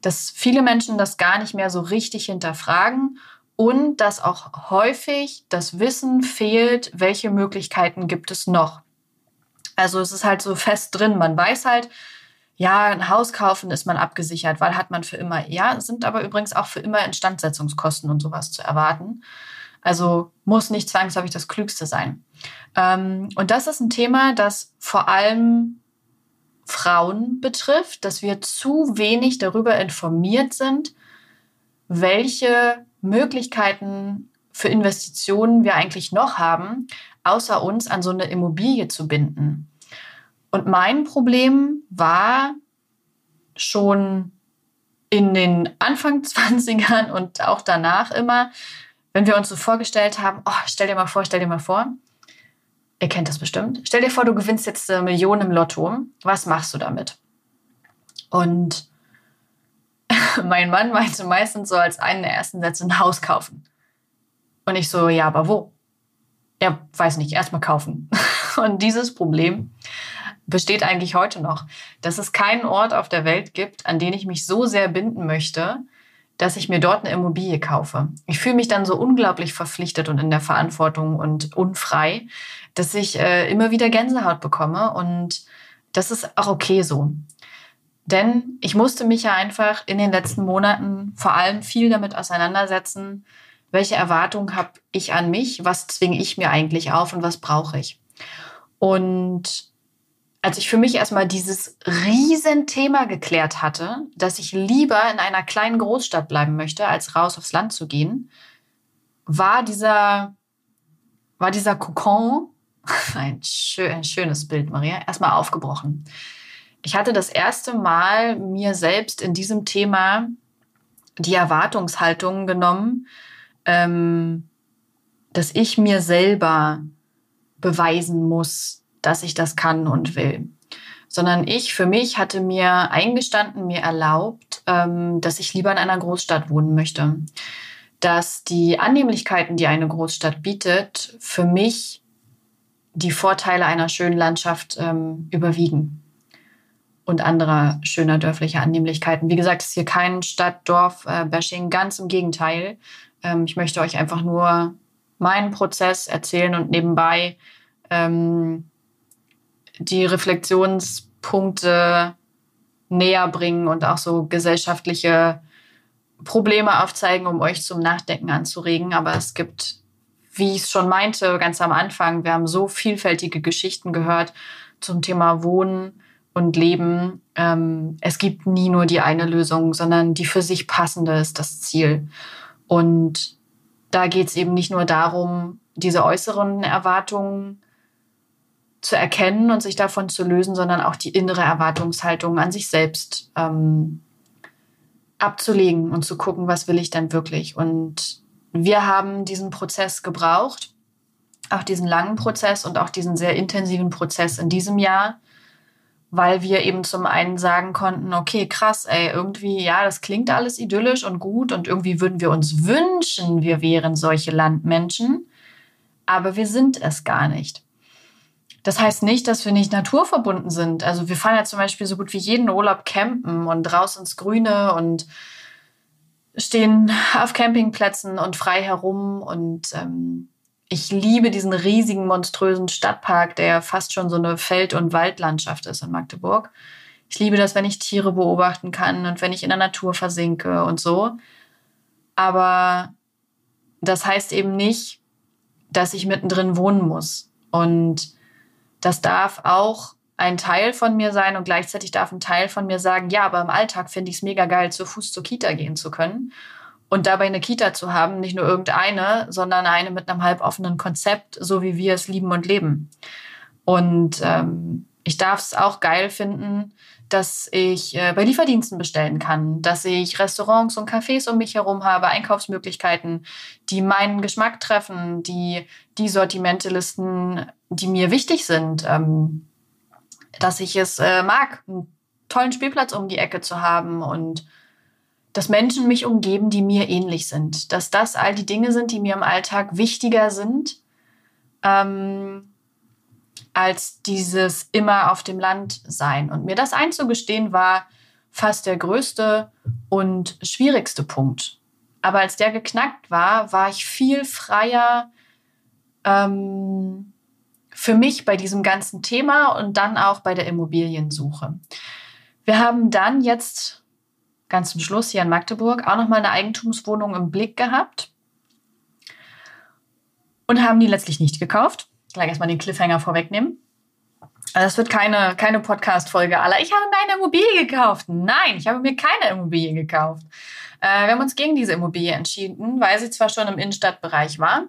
[0.00, 3.18] dass viele Menschen das gar nicht mehr so richtig hinterfragen
[3.56, 8.82] und dass auch häufig das Wissen fehlt, welche Möglichkeiten gibt es noch.
[9.74, 11.88] Also es ist halt so fest drin, man weiß halt,
[12.54, 15.48] ja, ein Haus kaufen ist man abgesichert, weil hat man für immer.
[15.48, 19.22] Ja, sind aber übrigens auch für immer Instandsetzungskosten und sowas zu erwarten.
[19.80, 22.24] Also muss nicht zwangsläufig das Klügste sein.
[22.74, 25.80] Ähm, und das ist ein Thema, das vor allem
[26.66, 30.94] Frauen betrifft, dass wir zu wenig darüber informiert sind,
[31.88, 36.88] welche Möglichkeiten für Investitionen wir eigentlich noch haben,
[37.24, 39.70] außer uns an so eine Immobilie zu binden.
[40.50, 42.54] Und mein Problem war
[43.56, 44.32] schon
[45.10, 48.50] in den Anfang 20ern und auch danach immer,
[49.12, 51.86] wenn wir uns so vorgestellt haben, oh, stell dir mal vor, stell dir mal vor,
[53.00, 56.46] ihr kennt das bestimmt, stell dir vor, du gewinnst jetzt eine Million im Lotto, was
[56.46, 57.18] machst du damit?
[58.30, 58.88] Und
[60.44, 63.64] mein Mann meinte meistens so als einen der ersten Sätze ein Haus kaufen.
[64.66, 65.72] Und ich so, ja, aber wo?
[66.60, 68.10] Ja, weiß nicht, erstmal kaufen.
[68.56, 69.70] Und dieses Problem
[70.46, 71.66] besteht eigentlich heute noch,
[72.00, 75.26] dass es keinen Ort auf der Welt gibt, an den ich mich so sehr binden
[75.26, 75.78] möchte,
[76.38, 78.08] dass ich mir dort eine Immobilie kaufe.
[78.26, 82.26] Ich fühle mich dann so unglaublich verpflichtet und in der Verantwortung und unfrei,
[82.74, 85.42] dass ich äh, immer wieder Gänsehaut bekomme und
[85.92, 87.12] das ist auch okay so.
[88.06, 93.26] Denn ich musste mich ja einfach in den letzten Monaten vor allem viel damit auseinandersetzen,
[93.70, 97.78] welche Erwartungen habe ich an mich, was zwinge ich mir eigentlich auf und was brauche
[97.78, 98.00] ich.
[98.78, 99.67] Und
[100.40, 105.78] als ich für mich erstmal dieses Riesenthema geklärt hatte, dass ich lieber in einer kleinen
[105.78, 108.30] Großstadt bleiben möchte, als raus aufs Land zu gehen,
[109.24, 110.36] war dieser,
[111.38, 112.50] war dieser Kokon,
[113.14, 116.04] ein, schön, ein schönes Bild, Maria, erstmal aufgebrochen.
[116.84, 120.28] Ich hatte das erste Mal mir selbst in diesem Thema
[121.18, 123.08] die Erwartungshaltung genommen,
[123.64, 124.48] ähm,
[125.32, 126.80] dass ich mir selber
[127.58, 130.50] beweisen muss, dass ich das kann und will.
[131.08, 135.96] Sondern ich für mich hatte mir eingestanden, mir erlaubt, ähm, dass ich lieber in einer
[135.96, 137.16] Großstadt wohnen möchte.
[138.00, 142.02] Dass die Annehmlichkeiten, die eine Großstadt bietet, für mich
[142.92, 146.02] die Vorteile einer schönen Landschaft ähm, überwiegen
[147.06, 149.30] und anderer schöner dörflicher Annehmlichkeiten.
[149.30, 152.76] Wie gesagt, es ist hier kein Stadt-Dorf-Bashing, äh, ganz im Gegenteil.
[153.22, 154.74] Ähm, ich möchte euch einfach nur
[155.16, 157.38] meinen Prozess erzählen und nebenbei
[159.78, 162.14] die Reflexionspunkte
[162.88, 165.40] näher bringen und auch so gesellschaftliche
[166.24, 168.92] Probleme aufzeigen, um euch zum Nachdenken anzuregen.
[168.92, 169.76] Aber es gibt,
[170.32, 174.32] wie ich es schon meinte, ganz am Anfang, wir haben so vielfältige Geschichten gehört
[174.80, 176.00] zum Thema Wohnen
[176.34, 177.22] und Leben.
[177.34, 181.60] Ähm, es gibt nie nur die eine Lösung, sondern die für sich passende ist das
[181.60, 182.08] Ziel.
[182.66, 183.36] Und
[183.90, 187.62] da geht es eben nicht nur darum, diese äußeren Erwartungen
[188.80, 193.30] zu erkennen und sich davon zu lösen, sondern auch die innere Erwartungshaltung an sich selbst
[193.36, 194.02] ähm,
[195.18, 197.56] abzulegen und zu gucken, was will ich denn wirklich.
[197.56, 200.74] Und wir haben diesen Prozess gebraucht,
[201.50, 205.18] auch diesen langen Prozess und auch diesen sehr intensiven Prozess in diesem Jahr,
[206.10, 210.58] weil wir eben zum einen sagen konnten, okay, krass, ey, irgendwie, ja, das klingt alles
[210.58, 215.26] idyllisch und gut und irgendwie würden wir uns wünschen, wir wären solche Landmenschen,
[216.06, 217.62] aber wir sind es gar nicht.
[218.68, 220.84] Das heißt nicht, dass wir nicht naturverbunden sind.
[220.84, 224.14] Also wir fahren ja zum Beispiel so gut wie jeden Urlaub campen und raus ins
[224.14, 225.06] Grüne und
[226.36, 229.22] stehen auf Campingplätzen und frei herum.
[229.22, 230.28] Und ähm,
[230.68, 235.82] ich liebe diesen riesigen, monströsen Stadtpark, der fast schon so eine Feld- und Waldlandschaft ist
[235.82, 236.50] in Magdeburg.
[237.08, 240.62] Ich liebe das, wenn ich Tiere beobachten kann und wenn ich in der Natur versinke
[240.64, 241.16] und so.
[242.16, 242.92] Aber
[243.80, 245.00] das heißt eben nicht,
[245.70, 247.30] dass ich mittendrin wohnen muss.
[247.50, 248.17] Und
[248.80, 252.78] das darf auch ein Teil von mir sein und gleichzeitig darf ein Teil von mir
[252.78, 255.76] sagen, ja, aber im Alltag finde ich es mega geil, zu Fuß zur Kita gehen
[255.76, 256.32] zu können
[256.88, 261.36] und dabei eine Kita zu haben, nicht nur irgendeine, sondern eine mit einem halboffenen Konzept,
[261.40, 262.90] so wie wir es lieben und leben.
[263.64, 266.72] Und ähm, ich darf es auch geil finden,
[267.08, 271.84] dass ich äh, bei Lieferdiensten bestellen kann, dass ich Restaurants und Cafés um mich herum
[271.84, 273.24] habe, Einkaufsmöglichkeiten,
[273.70, 275.66] die meinen Geschmack treffen, die
[275.96, 279.46] die Sortimentelisten, die mir wichtig sind, ähm,
[280.38, 281.92] dass ich es äh, mag, einen
[282.28, 284.46] tollen Spielplatz um die Ecke zu haben und
[285.32, 287.72] dass Menschen mich umgeben, die mir ähnlich sind.
[287.72, 290.82] Dass das all die Dinge sind, die mir im Alltag wichtiger sind,
[291.62, 292.54] ähm,
[293.58, 296.30] als dieses immer auf dem Land sein.
[296.30, 297.88] Und mir das einzugestehen war
[298.30, 299.50] fast der größte
[299.88, 301.58] und schwierigste Punkt.
[302.00, 305.10] Aber als der geknackt war, war ich viel freier
[306.04, 307.12] ähm,
[307.70, 311.58] für mich bei diesem ganzen Thema und dann auch bei der Immobiliensuche.
[312.44, 313.82] Wir haben dann jetzt
[314.48, 318.12] ganz zum Schluss hier in Magdeburg auch noch mal eine Eigentumswohnung im Blick gehabt
[320.46, 321.87] und haben die letztlich nicht gekauft.
[322.12, 323.58] Gleich erstmal den Cliffhanger vorwegnehmen.
[324.54, 326.60] Also das wird keine, keine Podcast-Folge aller.
[326.60, 328.06] Ich habe mir eine Immobilie gekauft.
[328.08, 330.24] Nein, ich habe mir keine Immobilie gekauft.
[330.80, 334.64] Äh, wir haben uns gegen diese Immobilie entschieden, weil sie zwar schon im Innenstadtbereich war,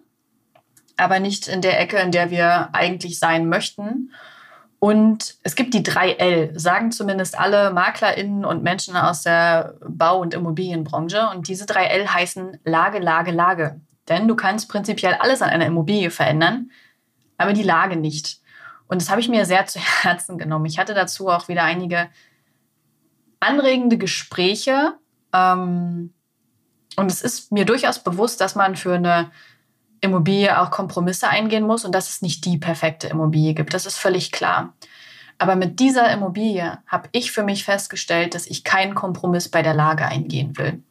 [0.98, 4.12] aber nicht in der Ecke, in der wir eigentlich sein möchten.
[4.80, 10.34] Und es gibt die 3L, sagen zumindest alle MaklerInnen und Menschen aus der Bau- und
[10.34, 11.30] Immobilienbranche.
[11.30, 13.82] Und diese 3L heißen Lage, Lage, Lage.
[14.08, 16.72] Denn du kannst prinzipiell alles an einer Immobilie verändern,
[17.40, 18.40] aber die Lage nicht.
[18.88, 20.66] Und das habe ich mir sehr zu Herzen genommen.
[20.66, 22.10] Ich hatte dazu auch wieder einige
[23.40, 24.94] anregende Gespräche.
[25.34, 26.14] Ähm,
[26.96, 29.32] und es ist mir durchaus bewusst, dass man für eine
[30.02, 33.74] Immobilie auch Kompromisse eingehen muss und dass es nicht die perfekte Immobilie gibt.
[33.74, 34.74] Das ist völlig klar.
[35.38, 39.74] Aber mit dieser Immobilie habe ich für mich festgestellt, dass ich keinen Kompromiss bei der
[39.74, 40.84] Lage eingehen will.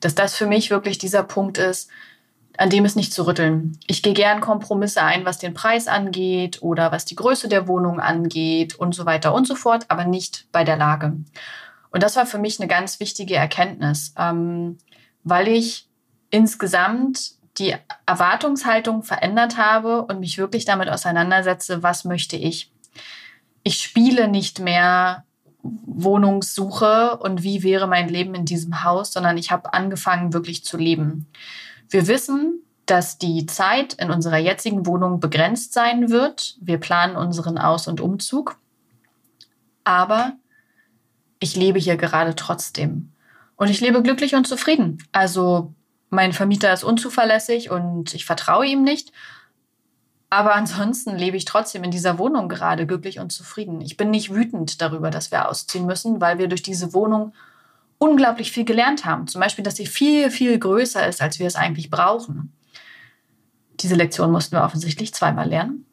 [0.00, 1.90] Dass das für mich wirklich dieser Punkt ist,
[2.58, 3.78] an dem es nicht zu rütteln.
[3.86, 8.00] Ich gehe gern Kompromisse ein, was den Preis angeht oder was die Größe der Wohnung
[8.00, 11.16] angeht und so weiter und so fort, aber nicht bei der Lage.
[11.90, 14.78] Und das war für mich eine ganz wichtige Erkenntnis, ähm,
[15.22, 15.88] weil ich
[16.30, 22.72] insgesamt die Erwartungshaltung verändert habe und mich wirklich damit auseinandersetze, was möchte ich.
[23.62, 25.24] Ich spiele nicht mehr
[25.62, 30.76] Wohnungssuche und wie wäre mein Leben in diesem Haus, sondern ich habe angefangen, wirklich zu
[30.76, 31.26] leben.
[31.88, 36.56] Wir wissen, dass die Zeit in unserer jetzigen Wohnung begrenzt sein wird.
[36.60, 38.56] Wir planen unseren Aus- und Umzug.
[39.84, 40.34] Aber
[41.38, 43.12] ich lebe hier gerade trotzdem.
[43.56, 45.02] Und ich lebe glücklich und zufrieden.
[45.12, 45.74] Also
[46.10, 49.12] mein Vermieter ist unzuverlässig und ich vertraue ihm nicht.
[50.30, 53.80] Aber ansonsten lebe ich trotzdem in dieser Wohnung gerade glücklich und zufrieden.
[53.80, 57.32] Ich bin nicht wütend darüber, dass wir ausziehen müssen, weil wir durch diese Wohnung
[57.98, 59.26] unglaublich viel gelernt haben.
[59.26, 62.52] Zum Beispiel, dass sie viel, viel größer ist, als wir es eigentlich brauchen.
[63.80, 65.84] Diese Lektion mussten wir offensichtlich zweimal lernen.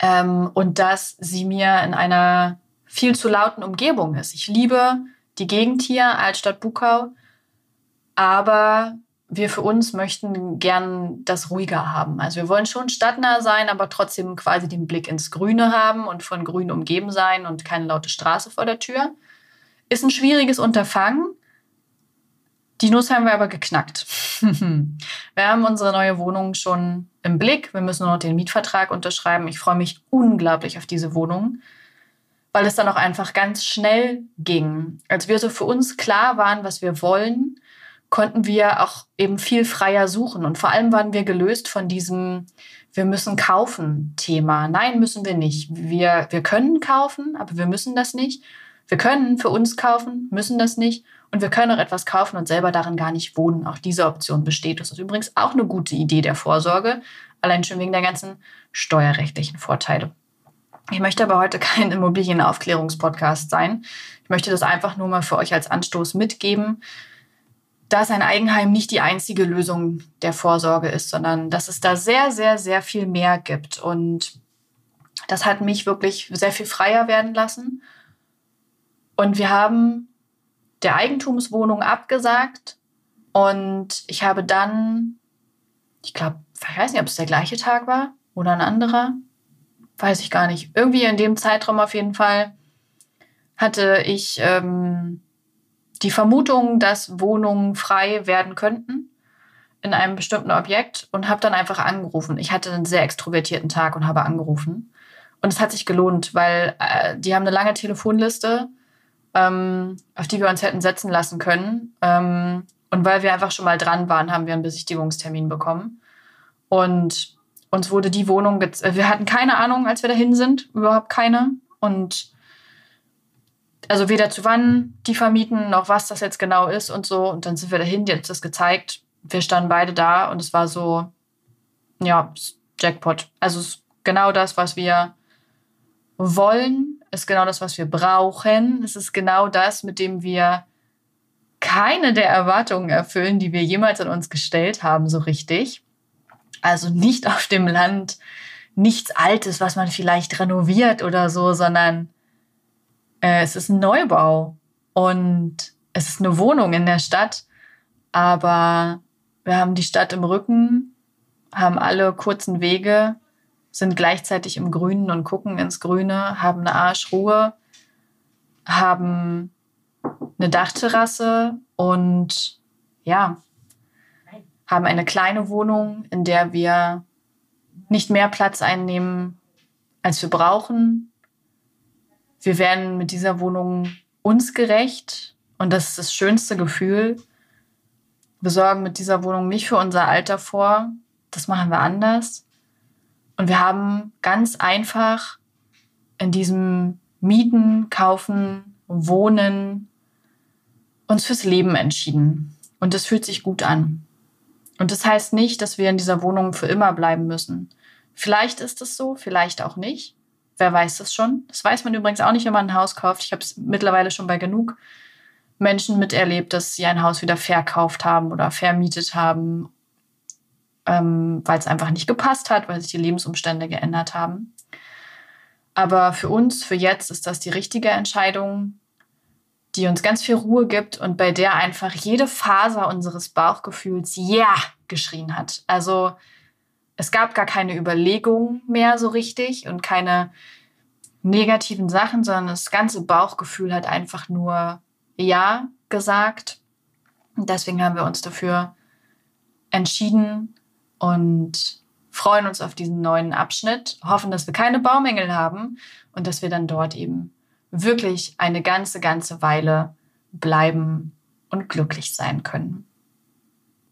[0.00, 4.34] Ähm, und dass sie mir in einer viel zu lauten Umgebung ist.
[4.34, 4.98] Ich liebe
[5.38, 7.08] die Gegend hier, Altstadt Bukau,
[8.14, 8.94] aber
[9.28, 12.20] wir für uns möchten gern das ruhiger haben.
[12.20, 16.22] Also wir wollen schon stadtnah sein, aber trotzdem quasi den Blick ins Grüne haben und
[16.22, 19.12] von Grün umgeben sein und keine laute Straße vor der Tür.
[19.88, 21.34] Ist ein schwieriges Unterfangen.
[22.80, 24.06] Die Nuss haben wir aber geknackt.
[24.40, 27.72] wir haben unsere neue Wohnung schon im Blick.
[27.72, 29.48] Wir müssen nur noch den Mietvertrag unterschreiben.
[29.48, 31.60] Ich freue mich unglaublich auf diese Wohnung,
[32.52, 35.00] weil es dann auch einfach ganz schnell ging.
[35.08, 37.60] Als wir so für uns klar waren, was wir wollen,
[38.10, 40.44] konnten wir auch eben viel freier suchen.
[40.44, 42.46] Und vor allem waren wir gelöst von diesem
[42.92, 44.68] Wir müssen kaufen Thema.
[44.68, 45.68] Nein, müssen wir nicht.
[45.72, 48.44] Wir, wir können kaufen, aber wir müssen das nicht.
[48.88, 51.04] Wir können für uns kaufen, müssen das nicht.
[51.30, 53.66] Und wir können auch etwas kaufen und selber darin gar nicht wohnen.
[53.66, 54.78] Auch diese Option besteht.
[54.78, 57.02] Das ist übrigens auch eine gute Idee der Vorsorge,
[57.40, 58.36] allein schon wegen der ganzen
[58.70, 60.12] steuerrechtlichen Vorteile.
[60.90, 63.84] Ich möchte aber heute kein Immobilienaufklärungspodcast sein.
[64.22, 66.82] Ich möchte das einfach nur mal für euch als Anstoß mitgeben,
[67.88, 72.30] dass ein Eigenheim nicht die einzige Lösung der Vorsorge ist, sondern dass es da sehr,
[72.30, 73.78] sehr, sehr viel mehr gibt.
[73.78, 74.40] Und
[75.28, 77.82] das hat mich wirklich sehr viel freier werden lassen.
[79.16, 80.08] Und wir haben
[80.82, 82.76] der Eigentumswohnung abgesagt.
[83.32, 85.16] Und ich habe dann,
[86.04, 89.14] ich glaube, ich weiß nicht, ob es der gleiche Tag war oder ein anderer.
[89.98, 90.70] Weiß ich gar nicht.
[90.74, 92.54] Irgendwie in dem Zeitraum auf jeden Fall
[93.56, 95.22] hatte ich ähm,
[96.02, 99.10] die Vermutung, dass Wohnungen frei werden könnten
[99.82, 102.38] in einem bestimmten Objekt und habe dann einfach angerufen.
[102.38, 104.92] Ich hatte einen sehr extrovertierten Tag und habe angerufen.
[105.42, 108.68] Und es hat sich gelohnt, weil äh, die haben eine lange Telefonliste,
[109.34, 111.94] ähm, auf die wir uns hätten setzen lassen können.
[112.00, 116.00] Ähm, und weil wir einfach schon mal dran waren, haben wir einen Besichtigungstermin bekommen.
[116.68, 117.34] Und
[117.70, 121.50] uns wurde die Wohnung, wir hatten keine Ahnung, als wir dahin sind, überhaupt keine.
[121.80, 122.32] Und
[123.88, 127.28] also weder zu wann die vermieten, noch was das jetzt genau ist und so.
[127.28, 129.02] Und dann sind wir dahin, die hat das gezeigt.
[129.22, 131.12] Wir standen beide da und es war so,
[132.00, 132.32] ja,
[132.80, 133.28] Jackpot.
[133.40, 135.14] Also es ist genau das, was wir
[136.16, 138.82] wollen, ist genau das, was wir brauchen.
[138.84, 140.64] Es ist genau das, mit dem wir
[141.60, 145.82] keine der Erwartungen erfüllen, die wir jemals an uns gestellt haben, so richtig.
[146.60, 148.18] Also nicht auf dem Land,
[148.74, 152.10] nichts Altes, was man vielleicht renoviert oder so, sondern
[153.20, 154.56] äh, es ist ein Neubau
[154.92, 157.44] und es ist eine Wohnung in der Stadt,
[158.12, 159.00] aber
[159.44, 160.94] wir haben die Stadt im Rücken,
[161.54, 163.16] haben alle kurzen Wege,
[163.74, 167.54] sind gleichzeitig im Grünen und gucken ins Grüne, haben eine Arschruhe,
[168.64, 169.52] haben
[170.38, 172.60] eine Dachterrasse und
[173.02, 173.42] ja,
[174.68, 177.02] haben eine kleine Wohnung, in der wir
[177.88, 179.40] nicht mehr Platz einnehmen,
[180.02, 181.12] als wir brauchen.
[182.40, 183.88] Wir werden mit dieser Wohnung
[184.22, 187.20] uns gerecht und das ist das schönste Gefühl.
[188.40, 190.92] Wir sorgen mit dieser Wohnung nicht für unser Alter vor,
[191.32, 192.43] das machen wir anders.
[193.36, 195.38] Und wir haben ganz einfach
[196.18, 199.88] in diesem Mieten, Kaufen, Wohnen
[201.06, 202.56] uns fürs Leben entschieden.
[202.80, 204.06] Und das fühlt sich gut an.
[204.78, 207.70] Und das heißt nicht, dass wir in dieser Wohnung für immer bleiben müssen.
[208.14, 210.16] Vielleicht ist es so, vielleicht auch nicht.
[210.56, 211.44] Wer weiß das schon?
[211.48, 213.24] Das weiß man übrigens auch nicht, wenn man ein Haus kauft.
[213.24, 214.76] Ich habe es mittlerweile schon bei genug
[215.58, 219.68] Menschen miterlebt, dass sie ein Haus wieder verkauft haben oder vermietet haben,
[220.86, 224.54] ähm, weil es einfach nicht gepasst hat, weil sich die Lebensumstände geändert haben.
[225.74, 228.78] Aber für uns, für jetzt, ist das die richtige Entscheidung,
[229.74, 234.54] die uns ganz viel Ruhe gibt und bei der einfach jede Faser unseres Bauchgefühls ja
[234.86, 235.64] geschrien hat.
[235.66, 236.12] Also
[236.96, 240.32] es gab gar keine Überlegung mehr so richtig und keine
[241.22, 244.80] negativen Sachen, sondern das ganze Bauchgefühl hat einfach nur
[245.16, 246.60] ja gesagt.
[247.36, 248.76] Und deswegen haben wir uns dafür
[249.70, 250.54] entschieden
[250.98, 251.80] und
[252.10, 255.78] freuen uns auf diesen neuen Abschnitt, hoffen, dass wir keine Baumängel haben
[256.12, 257.34] und dass wir dann dort eben
[257.70, 259.94] wirklich eine ganze, ganze Weile
[260.32, 261.12] bleiben
[261.50, 262.86] und glücklich sein können.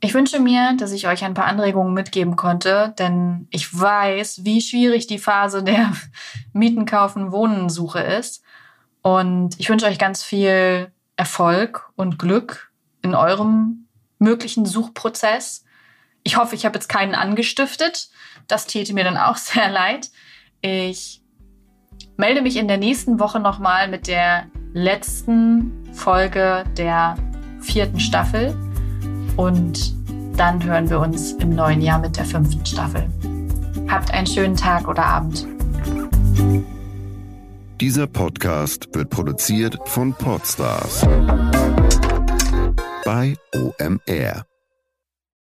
[0.05, 4.61] Ich wünsche mir, dass ich euch ein paar Anregungen mitgeben konnte, denn ich weiß, wie
[4.61, 5.93] schwierig die Phase der
[6.53, 8.43] Mieten, Kaufen, Wohnen Suche ist.
[9.01, 12.73] Und ich wünsche euch ganz viel Erfolg und Glück
[13.03, 13.87] in eurem
[14.19, 15.62] möglichen Suchprozess.
[16.25, 18.09] Ich hoffe, ich habe jetzt keinen angestiftet.
[18.49, 20.11] Das täte mir dann auch sehr leid.
[20.61, 21.23] Ich
[22.17, 27.17] melde mich in der nächsten Woche nochmal mit der letzten Folge der
[27.61, 28.57] vierten Staffel
[29.37, 29.95] und
[30.37, 33.07] dann hören wir uns im neuen Jahr mit der fünften Staffel.
[33.89, 35.47] Habt einen schönen Tag oder Abend.
[37.81, 41.07] Dieser Podcast wird produziert von Podstars
[43.05, 44.52] bei OMR.